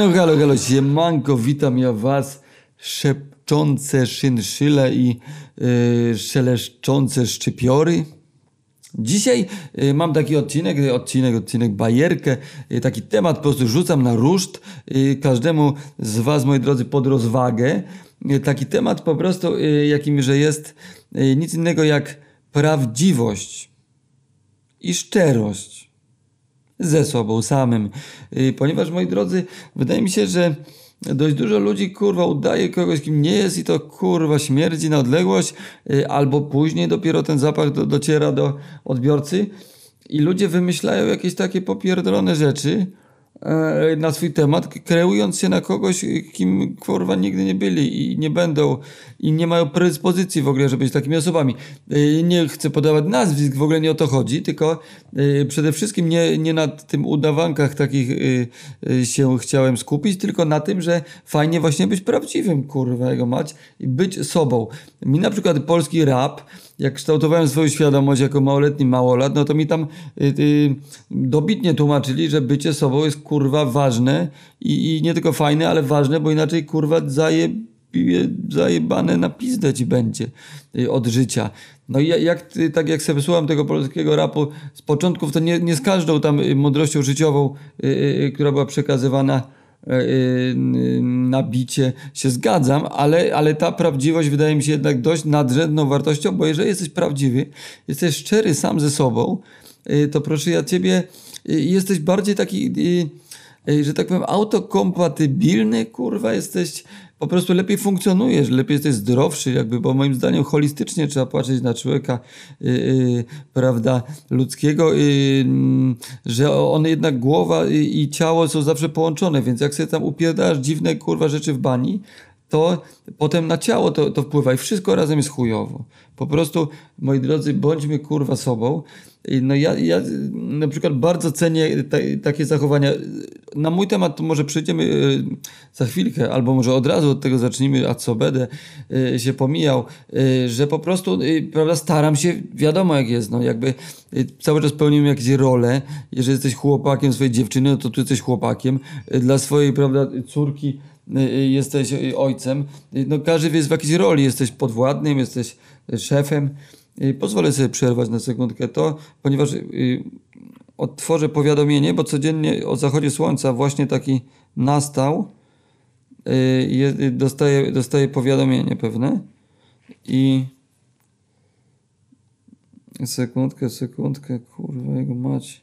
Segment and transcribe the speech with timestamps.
[0.00, 2.40] No halo, halo, siemanko, witam ja was,
[2.76, 5.20] szepczące szynszyle i
[5.58, 8.04] yy, szeleszczące szczypiory.
[8.94, 9.46] Dzisiaj
[9.82, 12.36] y, mam taki odcinek, odcinek, odcinek, bajerkę,
[12.72, 14.60] y, taki temat po prostu rzucam na ruszt
[14.94, 17.82] y, każdemu z was, moi drodzy, pod rozwagę.
[18.44, 19.58] Taki temat po prostu,
[19.88, 20.74] jakim, że jest
[21.36, 22.16] nic innego jak
[22.52, 23.70] prawdziwość
[24.80, 25.89] i szczerość
[26.80, 27.90] ze sobą samym.
[28.56, 29.44] Ponieważ, moi drodzy,
[29.76, 30.54] wydaje mi się, że
[31.02, 35.54] dość dużo ludzi, kurwa, udaje kogoś, kim nie jest i to, kurwa, śmierdzi na odległość,
[35.90, 39.46] y, albo później dopiero ten zapach do, dociera do odbiorcy
[40.08, 42.86] i ludzie wymyślają jakieś takie popierdolone rzeczy
[43.96, 48.76] na swój temat, kreując się na kogoś, kim, kurwa, nigdy nie byli i nie będą
[49.20, 51.54] i nie mają predyspozycji w ogóle, żeby być takimi osobami.
[51.92, 54.80] Y, Nie chcę podawać nazwisk, w ogóle nie o to chodzi, tylko
[55.18, 58.10] y, przede wszystkim nie, nie na tym udawankach takich
[59.04, 63.88] się chciałem skupić, tylko na tym, że fajnie właśnie być prawdziwym, kurwa, jego mać i
[63.88, 64.66] być sobą.
[65.06, 66.42] Mi na przykład polski rap,
[66.80, 69.86] jak kształtowałem swoją świadomość jako małoletni małolat, no to mi tam
[70.20, 70.74] y, y,
[71.10, 74.28] dobitnie tłumaczyli, że bycie sobą jest kurwa ważne
[74.60, 77.48] i, i nie tylko fajne, ale ważne, bo inaczej kurwa zaje,
[78.48, 80.26] zajebane na pizdę ci będzie
[80.78, 81.50] y, od życia.
[81.88, 85.58] No i ja- jak, tak jak sobie słucham tego polskiego rapu z początków, to nie,
[85.58, 89.42] nie z każdą tam y, mądrością życiową, y, y, która była przekazywana
[89.86, 90.54] y, y,
[91.02, 96.32] na bicie się zgadzam, ale, ale ta prawdziwość wydaje mi się jednak dość nadrzędną wartością,
[96.32, 97.46] bo jeżeli jesteś prawdziwy,
[97.88, 99.38] jesteś szczery sam ze sobą,
[99.90, 101.02] y, to proszę ja ciebie,
[101.48, 102.74] y, jesteś bardziej taki,
[103.82, 106.84] że tak powiem, autokompatybilny, kurwa, jesteś,
[107.20, 111.74] po prostu lepiej funkcjonujesz, lepiej jesteś zdrowszy, jakby, bo moim zdaniem holistycznie trzeba patrzeć na
[111.74, 112.18] człowieka,
[112.62, 115.96] y, y, prawda, ludzkiego, y, mm,
[116.26, 120.58] że on jednak głowa i, i ciało są zawsze połączone, więc jak sobie tam upierdasz
[120.58, 122.00] dziwne, kurwa, rzeczy w bani,
[122.50, 122.82] to
[123.18, 125.84] potem na ciało to, to wpływa i wszystko razem jest chujowo.
[126.16, 126.68] Po prostu,
[126.98, 128.82] moi drodzy, bądźmy kurwa sobą.
[129.42, 130.00] No ja, ja
[130.32, 132.92] na przykład bardzo cenię ta, takie zachowania.
[133.56, 135.24] Na mój temat to może przejdziemy y,
[135.74, 138.48] za chwilkę, albo może od razu od tego zacznijmy, a co będę
[139.14, 139.84] y, się pomijał,
[140.14, 141.18] y, że po prostu,
[141.52, 143.74] prawda, staram się, wiadomo jak jest, no jakby
[144.40, 145.82] cały czas pełnimy jakieś role.
[146.12, 148.78] Jeżeli jesteś chłopakiem swojej dziewczyny, no to tu jesteś chłopakiem.
[149.20, 150.80] Dla swojej, prawda, córki
[151.50, 152.64] jesteś y, ojcem.
[152.96, 155.56] Y, No każdy jest w jakiejś roli, jesteś podwładnym, jesteś
[155.92, 156.50] y, szefem.
[157.02, 160.04] Y, Pozwolę sobie przerwać na sekundkę to, ponieważ y,
[160.78, 164.20] odtworzę powiadomienie, bo codziennie o zachodzie słońca właśnie taki
[164.56, 165.28] nastał.
[166.28, 166.32] Y,
[167.00, 169.20] y, Dostaję, dostaję powiadomienie pewne
[170.04, 170.44] i
[173.06, 175.60] sekundkę, sekundkę, kurwa jego mać.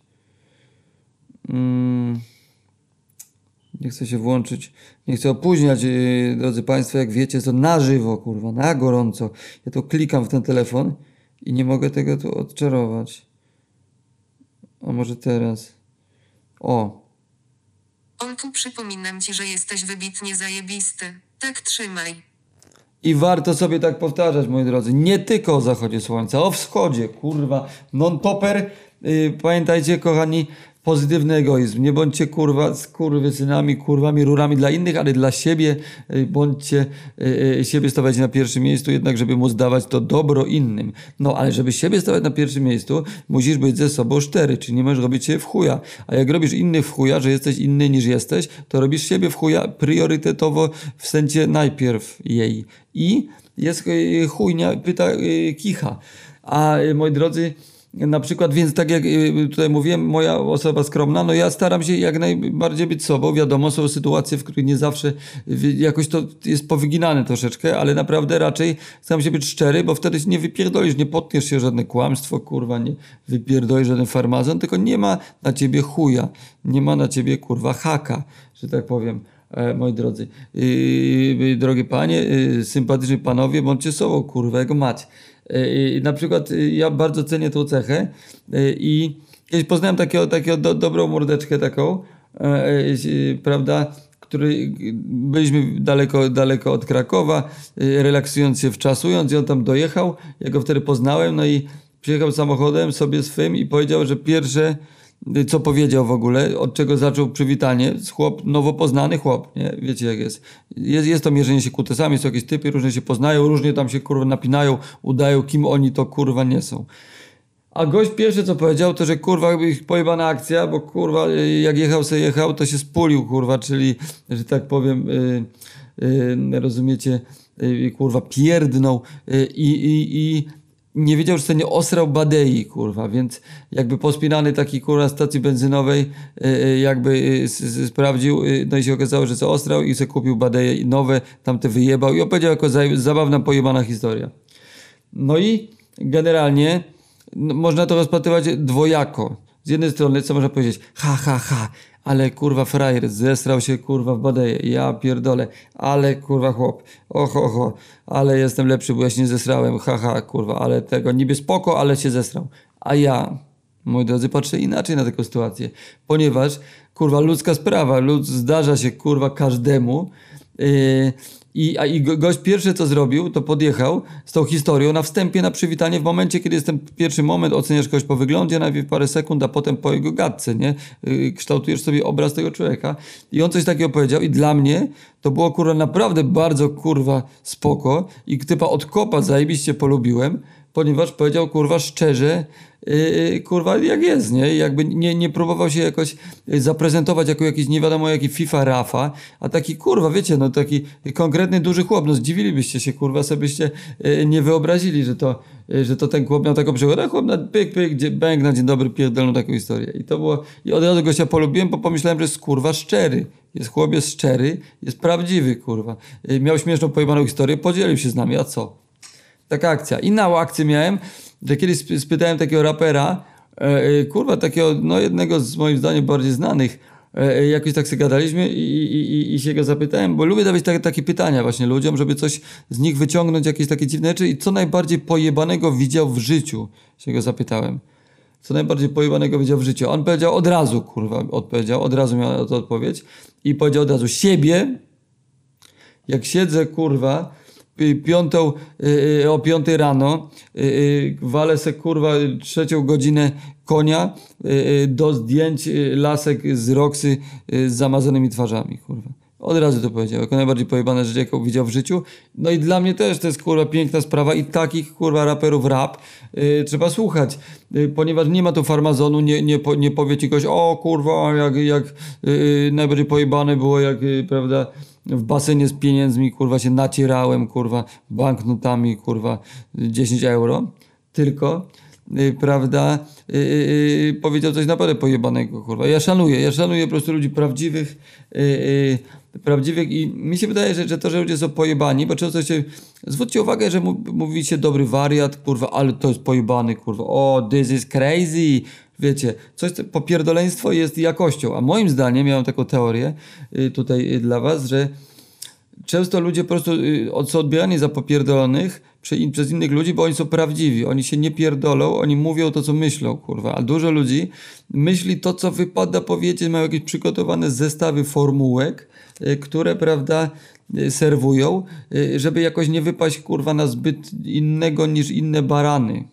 [1.49, 2.19] Mm.
[3.81, 4.73] Nie chcę się włączyć,
[5.07, 9.29] nie chcę opóźniać, yy, drodzy Państwo, jak wiecie, to na żywo, kurwa, na gorąco.
[9.65, 10.95] Ja to klikam w ten telefon
[11.41, 13.25] i nie mogę tego tu odczarować.
[14.81, 15.73] A może teraz?
[16.59, 17.07] O,
[18.19, 21.19] Olku, przypominam ci, że jesteś wybitnie zajebisty.
[21.39, 22.21] Tak trzymaj.
[23.03, 24.94] I warto sobie tak powtarzać, moi drodzy.
[24.94, 27.69] Nie tylko o zachodzie słońca, o wschodzie, kurwa.
[27.94, 28.69] Non-topper.
[29.01, 30.47] Yy, pamiętajcie, kochani,
[30.83, 31.81] pozytywny egoizm.
[31.81, 35.75] Nie bądźcie, kurwa, skurwysynami, kurwami, rurami dla innych, ale dla siebie.
[36.09, 36.85] Yy, bądźcie,
[37.17, 40.91] yy, siebie stawiać na pierwszym miejscu, jednak żeby móc dawać to dobro innym.
[41.19, 44.83] No, ale żeby siebie stawiać na pierwszym miejscu, musisz być ze sobą szczery, czyli nie
[44.83, 45.79] możesz robić się w chuja.
[46.07, 49.35] A jak robisz innych w chuja, że jesteś inny niż jesteś, to robisz siebie w
[49.35, 52.65] chuja priorytetowo w sensie najpierw jej.
[52.93, 53.27] I
[53.57, 55.99] jest y, chujnia, pyta y, kicha.
[56.43, 57.53] A y, moi drodzy,
[57.97, 61.95] na przykład, więc tak jak y, tutaj mówiłem, moja osoba skromna, no ja staram się
[61.95, 63.33] jak najbardziej być sobą.
[63.33, 65.13] Wiadomo, są sytuacje, w których nie zawsze
[65.47, 70.19] y, jakoś to jest powyginane troszeczkę, ale naprawdę raczej staram się być szczery, bo wtedy
[70.27, 72.95] nie wypierdolisz, nie potniesz się żadne kłamstwo, kurwa, nie
[73.27, 76.27] wypierdolisz żaden farmazon, tylko nie ma na ciebie chuja,
[76.65, 78.23] nie ma na ciebie, kurwa, haka,
[78.55, 79.19] że tak powiem.
[79.51, 85.07] E, moi drodzy, yy, drogie panie, yy, sympatyczni panowie, bądźcie sobą, kurwa, jego mać.
[85.49, 88.07] Yy, na przykład yy, ja bardzo cenię tą cechę
[88.49, 92.03] yy, i kiedyś poznałem takiego, takiego do, dobrą mordeczkę taką,
[92.39, 94.73] yy, yy, prawda, który
[95.05, 100.81] byliśmy daleko, daleko od Krakowa, relaksując się, wczasując i on tam dojechał, ja go wtedy
[100.81, 101.67] poznałem, no i
[102.01, 104.75] przyjechał samochodem sobie swym i powiedział, że pierwsze
[105.47, 107.93] co powiedział w ogóle, od czego zaczął przywitanie.
[108.11, 109.77] Chłop, nowo poznany chłop, nie?
[109.81, 110.41] Wiecie jak jest.
[110.77, 111.07] jest.
[111.07, 114.25] Jest to mierzenie się kutesami, są jakieś typy, różnie się poznają, różnie tam się kurwa
[114.25, 116.85] napinają, udają, kim oni to kurwa nie są.
[117.71, 121.27] A gość pierwszy co powiedział, to że kurwa ich pojebana akcja, bo kurwa
[121.61, 123.95] jak jechał sobie jechał, to się spulił kurwa, czyli,
[124.29, 125.43] że tak powiem, y,
[126.53, 127.19] y, rozumiecie,
[127.63, 129.01] y, kurwa pierdnął
[129.33, 130.47] y, i, i
[130.97, 133.41] nie wiedział, że sobie nie osrał badei, kurwa, więc
[133.71, 136.01] jakby pospinany taki kurwa stacji benzynowej
[136.41, 138.41] y, y, jakby s- sprawdził,
[138.71, 142.21] no i się okazało, że co osrał i sobie kupił badeje nowe, tamte wyjebał i
[142.21, 144.29] opowiedział jako za, zabawna, pojebana historia.
[145.13, 146.83] No i generalnie
[147.35, 149.35] no, można to rozpatrywać dwojako.
[149.63, 151.69] Z jednej strony, co można powiedzieć, ha, ha, ha,
[152.07, 157.74] ale kurwa frajer, zesrał się kurwa w badeje, ja pierdolę, ale kurwa chłop, oho, oho,
[158.06, 161.80] ale jestem lepszy, bo ja się nie zesrałem, ha, ha, kurwa, ale tego, niby spoko,
[161.80, 162.48] ale się zesrał.
[162.80, 163.38] A ja,
[163.86, 165.69] moi drodzy, patrzę inaczej na taką sytuację,
[166.07, 166.59] ponieważ,
[166.94, 170.12] kurwa, ludzka sprawa, lud, zdarza się, kurwa, każdemu,
[170.60, 171.13] Yy,
[171.57, 175.42] i, a i go- gość pierwsze co zrobił, to podjechał z tą historią na wstępie,
[175.42, 179.07] na przywitanie, w momencie, kiedy jest ten pierwszy moment, oceniasz kogoś po wyglądzie, najpierw parę
[179.07, 180.75] sekund, a potem po jego gadce, nie?
[181.04, 182.95] Yy, kształtujesz sobie obraz tego człowieka.
[183.31, 184.88] I on coś takiego powiedział i dla mnie
[185.21, 190.39] to było, kurwa, naprawdę bardzo, kurwa, spoko i typa od kopa zajebiście polubiłem,
[190.77, 192.45] ponieważ powiedział, kurwa, szczerze,
[192.88, 194.56] yy, kurwa, jak jest, nie?
[194.56, 196.15] Jakby nie, nie próbował się jakoś
[196.47, 200.85] yy, zaprezentować jako jakiś nie wiadomo jaki FIFA Rafa, a taki, kurwa, wiecie, no taki
[201.13, 205.85] konkretny duży chłop, no zdziwilibyście się, kurwa, sobie byście yy, nie wyobrazili, że to, yy,
[205.85, 208.53] że to ten chłop miał taką przygodę, a chłop na pyk, pyk, gdzie, bęk na
[208.53, 209.94] dzień dobry pierdolną taką historię.
[210.00, 213.25] I to było, i od razu gościa polubiłem, bo pomyślałem, że jest, kurwa, szczery.
[213.56, 215.95] Jest chłop, jest szczery, jest prawdziwy, kurwa.
[216.27, 218.87] Yy, miał śmieszną, pojebaną historię, podzielił się z nami, a co?
[219.47, 219.99] Taka akcja.
[219.99, 220.99] Inną akcję miałem,
[221.47, 223.23] że kiedyś sp- spytałem takiego rapera,
[223.61, 226.79] e, e, kurwa, takiego, no jednego z moim zdaniem bardziej znanych,
[227.13, 230.79] e, jakoś tak sobie gadaliśmy i, i, i, się go zapytałem, bo lubię dawać takie,
[230.79, 234.51] takie pytania właśnie ludziom, żeby coś z nich wyciągnąć, jakieś takie dziwne rzeczy i co
[234.51, 236.67] najbardziej pojebanego widział w życiu,
[236.97, 237.79] się go zapytałem.
[238.41, 239.89] Co najbardziej pojebanego widział w życiu.
[239.89, 243.05] On powiedział od razu, kurwa, odpowiedział, od razu miał na to odpowiedź
[243.43, 244.79] i powiedział od razu siebie,
[246.07, 247.35] jak siedzę, kurwa,
[248.06, 248.53] piątą,
[248.83, 253.31] y, y, o piątej rano, y, y, walę se, kurwa, trzecią godzinę
[253.65, 254.13] konia
[254.45, 257.18] y, y, do zdjęć y, lasek z Roxy
[257.53, 259.09] y, z zamazanymi twarzami, kurwa.
[259.39, 262.03] Od razu to powiedział, jako najbardziej pojebane rzecz, jaką widział w życiu.
[262.35, 265.97] No i dla mnie też to jest, kurwa, piękna sprawa i takich, kurwa, raperów rap
[266.38, 267.39] y, trzeba słuchać,
[267.75, 271.33] y, ponieważ nie ma tu farmazonu, nie, nie, po, nie powie ci ktoś, o kurwa,
[271.33, 274.68] jak, jak y, y, najbardziej pojebane było, jak, y, prawda,
[275.09, 279.39] w basenie z pieniędzmi, kurwa, się nacierałem, kurwa, banknotami, kurwa,
[279.75, 280.71] 10 euro,
[281.13, 281.68] tylko,
[282.19, 283.00] y, prawda,
[283.30, 283.39] y, y,
[284.09, 285.88] y, powiedział coś naprawdę pojebanego, kurwa.
[285.88, 287.98] Ja szanuję, ja szanuję po prostu ludzi prawdziwych,
[288.36, 292.15] y, y, prawdziwych i mi się wydaje, że, że to, że ludzie są pojebani, bo
[292.15, 292.63] często się,
[293.07, 297.48] zwróćcie uwagę, że mu- mówi się dobry wariat, kurwa, ale to jest pojebany, kurwa, o,
[297.51, 298.62] this is crazy,
[298.99, 303.13] Wiecie, coś, co- popierdoleństwo jest jakością, a moim zdaniem, miałem taką teorię
[303.59, 304.89] y, tutaj y, dla was, że
[305.85, 308.81] często ludzie po prostu y, są odbierani za popierdolonych
[309.31, 310.85] przez innych ludzi, bo oni są prawdziwi.
[310.85, 313.55] Oni się nie pierdolą, oni mówią to, co myślą, kurwa.
[313.55, 314.29] A dużo ludzi
[314.73, 318.88] myśli to, co wypada powiedzieć, mają jakieś przygotowane zestawy formułek,
[319.39, 320.29] które, prawda,
[320.89, 321.63] serwują,
[322.15, 326.03] żeby jakoś nie wypaść, kurwa, na zbyt innego niż inne barany.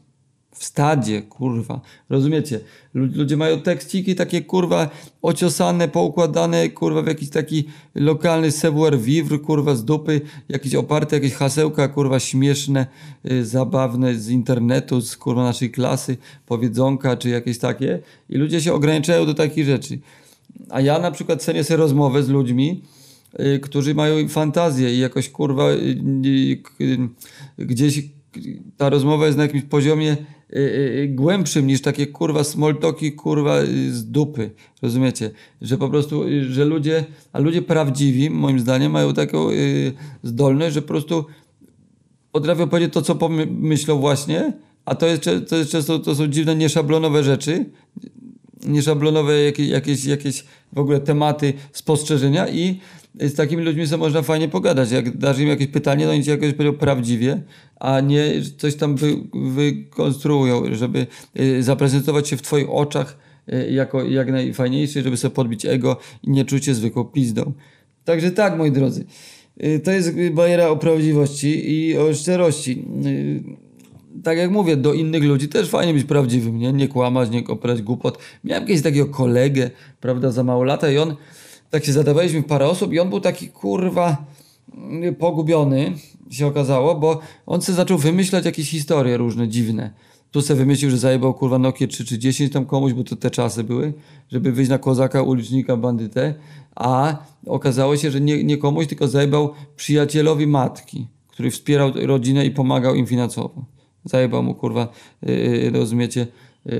[0.54, 1.80] W stadzie, kurwa.
[2.10, 2.60] Rozumiecie?
[2.94, 4.90] Lu- Ludzie mają tekściki takie, kurwa,
[5.22, 11.32] ociosane, poukładane, kurwa, w jakiś taki lokalny savoir vivre, kurwa, z dupy, jakieś oparte, jakieś
[11.32, 12.86] hasełka, kurwa, śmieszne,
[13.30, 17.98] y, zabawne z internetu, z, kurwa, naszej klasy, powiedzonka, czy jakieś takie.
[18.30, 19.98] I ludzie się ograniczają do takich rzeczy.
[20.70, 22.82] A ja na przykład cenię sobie rozmowę z ludźmi,
[23.40, 26.98] y, którzy mają fantazję i jakoś kurwa y,
[27.58, 28.02] gdzieś
[28.76, 30.60] ta rozmowa jest na jakimś poziomie y, y,
[31.02, 33.56] y, głębszym niż takie kurwa smoltoki kurwa
[33.90, 34.50] z dupy.
[34.82, 35.30] Rozumiecie?
[35.62, 39.48] Że po prostu, że ludzie, a ludzie prawdziwi moim zdaniem mają taką
[40.22, 41.24] zdolność, że po prostu
[42.32, 44.52] potrafią powiedzieć to, co pomyślą właśnie,
[44.84, 47.64] a to jest, to jest często, to są dziwne, nieszablonowe rzeczy,
[48.66, 52.80] nieszablonowe jakieś, jakieś, jakieś w ogóle tematy, spostrzeżenia i
[53.20, 54.90] z takimi ludźmi sobie można fajnie pogadać.
[54.90, 57.42] Jak dasz im jakieś pytanie, to oni ci jakoś powiedział prawdziwie,
[57.80, 61.06] a nie coś tam wy, wykonstruują, żeby
[61.40, 63.18] y, zaprezentować się w twoich oczach
[63.52, 67.52] y, jako jak najfajniejszy, żeby sobie podbić ego i nie czuć się zwykłą pizdą.
[68.04, 69.04] Także tak, moi drodzy.
[69.64, 72.84] Y, To jest bariera o prawdziwości i o szczerości.
[74.22, 76.72] Tak jak mówię, do innych ludzi też fajnie być prawdziwym, nie?
[76.72, 78.18] Nie kłamać, nie opierać głupot.
[78.44, 81.16] Miałem kiedyś takiego kolegę, prawda, za mało lata i on,
[81.74, 84.24] tak się zadawaliśmy parę osób i on był taki, kurwa,
[85.18, 85.92] pogubiony,
[86.30, 89.90] się okazało, bo on sobie zaczął wymyślać jakieś historie różne, dziwne.
[90.30, 93.30] Tu se wymyślił, że zajebał kurwa Nokia 3 czy 10 tam komuś, bo to te
[93.30, 93.92] czasy były,
[94.32, 96.34] żeby wyjść na kozaka, ulicznika, bandytę,
[96.74, 97.16] a
[97.46, 102.94] okazało się, że nie, nie komuś, tylko zajebał przyjacielowi matki, który wspierał rodzinę i pomagał
[102.94, 103.64] im finansowo.
[104.04, 104.88] Zajebał mu kurwa,
[105.22, 106.26] yy, rozumiecie,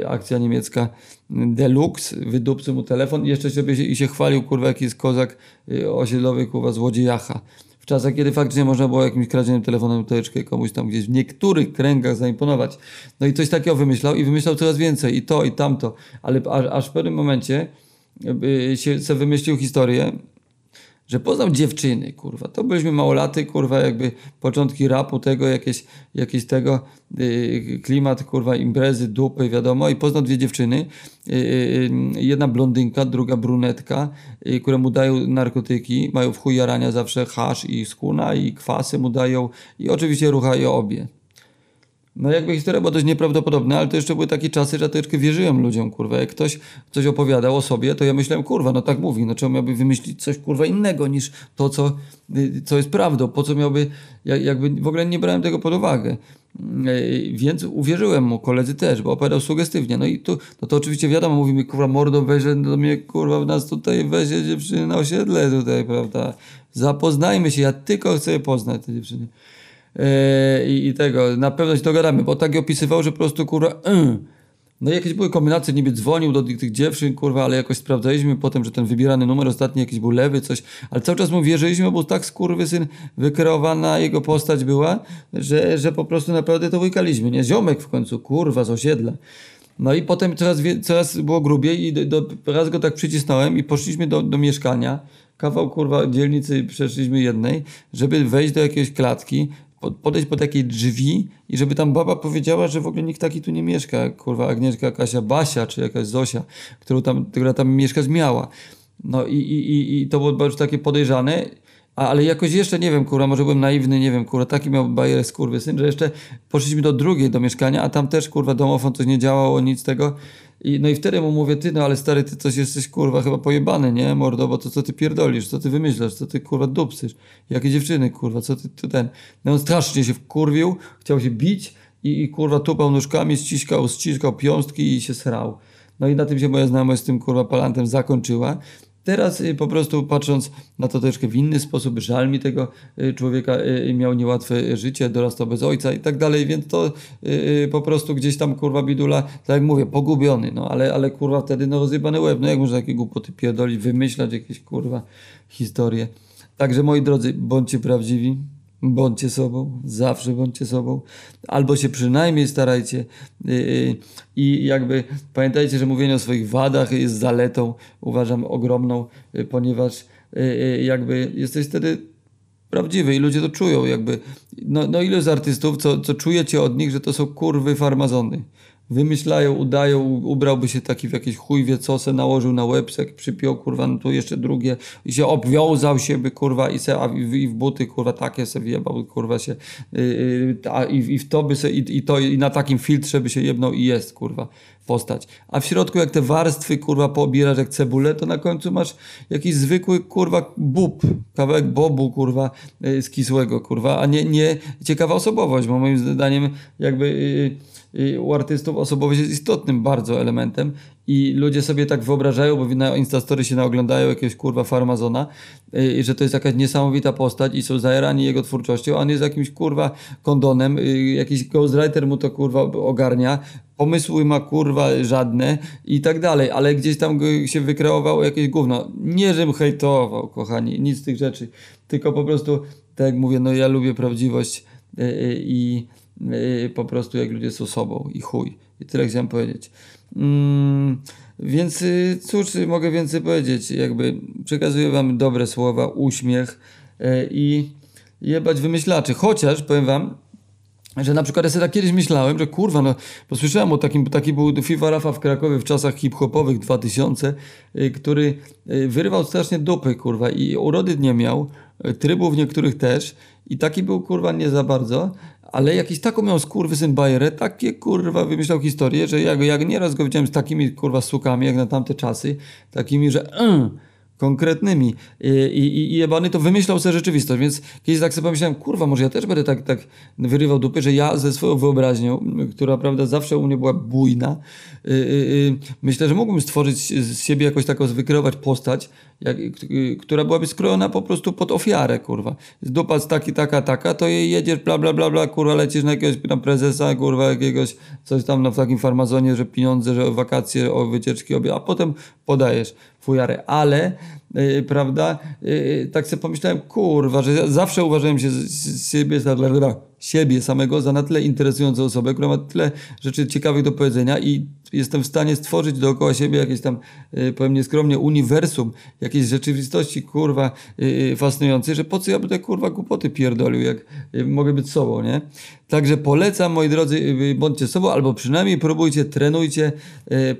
[0.06, 0.88] akcja niemiecka
[1.30, 5.36] Deluxe, wydupcy mu telefon i jeszcze sobie się, i się chwalił kurwa, jaki jest kozak
[5.68, 7.40] yy, osiedlowy, kurwa, złodziejacha.
[7.80, 11.72] W czasach, kiedy faktycznie można było jakimś kradzionym telefonem teczkę komuś tam gdzieś w niektórych
[11.72, 12.78] kręgach zaimponować.
[13.20, 16.66] No i coś takiego wymyślał i wymyślał coraz więcej i to i tamto, ale aż,
[16.66, 17.68] aż w pewnym momencie
[18.74, 20.12] się sobie wymyślił historię,
[21.14, 22.48] że poznał dziewczyny, kurwa.
[22.48, 26.80] To byliśmy małolaty, kurwa, jakby początki rapu tego, jakieś, jakieś tego,
[27.18, 29.88] yy, klimat, kurwa, imprezy, dupy, wiadomo.
[29.88, 30.86] I poznał dwie dziewczyny,
[31.26, 34.08] yy, yy, jedna blondynka, druga brunetka,
[34.44, 38.98] yy, które mu dają narkotyki, mają w chuj jarania zawsze hasz i skuna i kwasy
[38.98, 41.06] mu dają i oczywiście ruchają obie.
[42.16, 45.62] No jakby historia była dość nieprawdopodobna, ale to jeszcze były takie czasy, że ja wierzyłem
[45.62, 46.18] ludziom, kurwa.
[46.18, 46.58] Jak ktoś
[46.90, 50.22] coś opowiadał o sobie, to ja myślałem, kurwa, no tak mówi, no czemu miałby wymyślić
[50.22, 51.96] coś, kurwa, innego niż to, co,
[52.64, 53.86] co jest prawdą, po co miałby,
[54.24, 56.16] ja- jakby w ogóle nie brałem tego pod uwagę.
[56.86, 59.98] Y, Więc uwierzyłem mu, koledzy też, bo opowiadał sugestywnie.
[59.98, 63.40] No i tu, no to oczywiście wiadomo, mówi mi, kurwa, mordo, weź do mnie, kurwa,
[63.40, 66.34] w nas tutaj weźcie dziewczyny na osiedle tutaj, prawda.
[66.72, 69.26] Zapoznajmy się, ja tylko chcę poznać te dziewczyny.
[69.98, 70.04] Yy,
[70.68, 73.68] i, i tego, na pewno się dogadamy, bo tak je opisywał, że po prostu kurwa,
[73.68, 74.18] yy.
[74.80, 78.36] no i jakieś były kombinacje, niby dzwonił do tych, tych dziewczyn, kurwa, ale jakoś sprawdzaliśmy
[78.36, 81.90] potem, że ten wybierany numer ostatni jakiś był lewy, coś, ale cały czas mu wierzyliśmy,
[81.90, 82.86] bo tak skurwysyn
[83.18, 84.98] wykreowana jego postać była,
[85.32, 87.44] że, że po prostu naprawdę to łykaliśmy, nie?
[87.44, 89.12] Ziomek w końcu, kurwa, z osiedla.
[89.78, 93.64] No i potem coraz, coraz było grubiej i do, do, raz go tak przycisnąłem i
[93.64, 94.98] poszliśmy do, do mieszkania,
[95.36, 99.48] kawał kurwa dzielnicy przeszliśmy jednej, żeby wejść do jakiejś klatki,
[99.90, 103.50] podejść po takiej drzwi i żeby tam baba powiedziała, że w ogóle nikt taki tu
[103.50, 106.42] nie mieszka, kurwa Agnieszka, Kasia, Basia czy jakaś Zosia,
[106.80, 108.48] którą tam, która tam mieszkać miała.
[109.04, 111.44] No i, i, i, to było już takie podejrzane,
[111.96, 114.88] a, ale jakoś jeszcze, nie wiem, kurwa, może byłem naiwny, nie wiem, kurwa, taki miał
[114.88, 115.24] bajerę
[115.58, 116.10] syn, że jeszcze
[116.48, 120.16] poszliśmy do drugiej, do mieszkania, a tam też, kurwa, domofon coś nie działało, nic tego.
[120.60, 123.38] I, no i wtedy mu mówię, ty, no ale stary, ty coś jesteś, kurwa, chyba
[123.38, 127.14] pojebany, nie, mordo, bo to co ty pierdolisz, co ty wymyślasz, co ty, kurwa, dupsysz,
[127.50, 129.08] jakie dziewczyny, kurwa, co ty, ty ten.
[129.44, 134.36] No on strasznie się wkurwił, chciał się bić i, i kurwa, tupał nóżkami, ściskał, ściskał
[134.36, 135.58] piąstki i się srał.
[136.00, 138.58] No i na tym się moja znajomość z tym, kurwa, palantem zakończyła.
[139.04, 142.68] Teraz y, po prostu patrząc na to troszkę w inny sposób, żal mi tego
[142.98, 146.92] y, człowieka, y, miał niełatwe życie, dorastał bez ojca i tak dalej, więc to
[147.70, 151.66] po prostu gdzieś tam kurwa bidula, tak jak mówię, pogubiony, no ale, ale kurwa wtedy
[151.66, 155.02] no rozjebany łeb, no jak można takie głupoty pierdolić, wymyślać jakieś kurwa
[155.48, 156.08] historie.
[156.56, 158.38] Także moi drodzy, bądźcie prawdziwi,
[158.84, 161.00] Bądźcie sobą, zawsze bądźcie sobą,
[161.48, 163.04] albo się przynajmniej starajcie
[163.44, 163.96] yy,
[164.36, 170.06] i jakby pamiętajcie, że mówienie o swoich wadach jest zaletą, uważam ogromną, yy, ponieważ
[170.82, 171.98] jakby jesteś wtedy
[172.70, 174.18] prawdziwy i ludzie to czują jakby.
[174.62, 178.42] No, no ile z artystów, co, co czujecie od nich, że to są kurwy farmazony.
[178.90, 183.86] Wymyślają, udają, ubrałby się taki w jakieś chujwie, co se nałożył na łebsek, przypiął, kurwa,
[183.86, 184.76] no tu jeszcze drugie.
[185.04, 188.46] I się obwiązał się, by, kurwa, i, se, a w, i w buty, kurwa, takie
[188.46, 189.56] se wjebał, kurwa, się,
[189.92, 190.02] yy,
[190.64, 193.20] yy, a, i, i w to by se, i, i to, i na takim filtrze
[193.20, 194.48] by się jebnął i jest, kurwa,
[194.86, 195.28] postać.
[195.48, 198.96] A w środku, jak te warstwy, kurwa, poobierasz jak cebulę, to na końcu masz
[199.30, 201.02] jakiś zwykły, kurwa, bób,
[201.34, 202.50] kawałek bobu, kurwa,
[202.80, 207.08] yy, z kisłego, kurwa, a nie, nie ciekawa osobowość, bo moim zdaniem jakby...
[207.10, 207.74] Yy,
[208.20, 210.72] u artystów osobowość jest istotnym bardzo elementem
[211.06, 215.26] i ludzie sobie tak wyobrażają, bo na Instastory się naoglądają jakiegoś kurwa farmazona,
[215.74, 219.22] y, że to jest jakaś niesamowita postać i są zajarani jego twórczością, a on jest
[219.22, 219.90] jakimś kurwa
[220.22, 223.38] kondonem, y, jakiś ghostwriter mu to kurwa ogarnia,
[223.76, 228.90] pomysły ma kurwa żadne i tak dalej, ale gdzieś tam się wykreowało jakieś gówno.
[229.00, 231.48] Nie, żebym hejtował, kochani, nic z tych rzeczy,
[231.88, 232.60] tylko po prostu,
[232.94, 234.64] tak jak mówię, no ja lubię prawdziwość
[234.98, 235.86] y, y, i
[236.64, 238.58] y, po prostu jak ludzie są sobą i chuj.
[238.80, 239.70] I tyle chciałem powiedzieć.
[240.16, 241.02] Mm,
[241.38, 243.70] więc y, cóż mogę więcej powiedzieć?
[243.70, 244.14] Jakby
[244.44, 246.60] przekazuję wam dobre słowa, uśmiech
[247.30, 247.68] i
[248.22, 249.14] jebać wymyślaczy.
[249.14, 250.14] Chociaż powiem wam,
[250.96, 252.94] że na przykład ja sobie tak kiedyś myślałem, że kurwa, no,
[253.30, 257.34] bo słyszałem o takim, taki był FIFA Rafa w Krakowie w czasach hip-hopowych 2000,
[257.76, 258.34] y, który
[258.70, 261.50] y, wyrwał strasznie dupy, kurwa, i urody nie miał,
[261.88, 265.10] y, trybów niektórych też i taki był, kurwa, nie za bardzo,
[265.52, 270.04] ale jakiś taką miał skurwysyn bajerę, takie, kurwa, wymyślał historię, że jak, jak nieraz go
[270.04, 272.36] widziałem z takimi, kurwa, sukami, jak na tamte czasy,
[272.70, 273.78] takimi, że mm,
[274.18, 274.94] konkretnymi.
[275.20, 279.02] I, i, i jebany to wymyślał sobie rzeczywistość, więc kiedyś tak sobie pomyślałem, kurwa, może
[279.02, 279.78] ja też będę tak, tak
[280.18, 284.36] wyrywał dupy, że ja ze swoją wyobraźnią, która prawda zawsze u mnie była bujna,
[284.86, 288.90] y, y, y, myślę, że mógłbym stworzyć z siebie jakoś taką, wykreować postać,
[289.24, 289.36] jak,
[290.00, 292.36] która byłaby skrojona po prostu pod ofiarę, kurwa.
[292.62, 295.90] Dupa z taki, taka, taka, to jej jedziesz, bla, bla, bla, bla, kurwa, lecisz na
[295.90, 300.72] jakiegoś tam prezesa, kurwa, jakiegoś, coś tam na w takim farmazonie, że pieniądze, że wakacje,
[300.72, 301.94] o wycieczki, obie, a potem
[302.26, 303.92] podajesz fujarę, ale
[304.34, 309.36] yy, prawda, yy, tak sobie pomyślałem, kurwa, że zawsze uważałem się z, z siebie, za,
[310.04, 312.70] siebie samego za na tyle interesującą osobę, która ma tyle
[313.00, 316.78] rzeczy ciekawych do powiedzenia i jestem w stanie stworzyć dookoła siebie jakieś tam,
[317.12, 322.70] yy, powiem nieskromnie, uniwersum, jakiejś rzeczywistości, kurwa, yy, fascynującej, że po co ja będę, kurwa,
[322.70, 323.84] głupoty pierdolił, jak
[324.26, 325.20] mogę być sobą, nie?
[325.68, 329.72] Także polecam, moi drodzy, bądźcie sobą, albo przynajmniej próbujcie, trenujcie,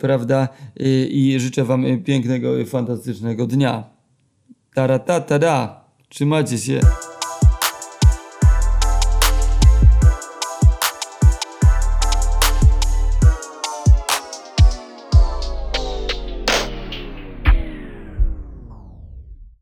[0.00, 0.48] prawda,
[1.10, 3.84] i życzę wam pięknego, fantastycznego dnia.
[4.74, 5.84] Tara ta, ta.
[6.08, 6.80] Trzymajcie się.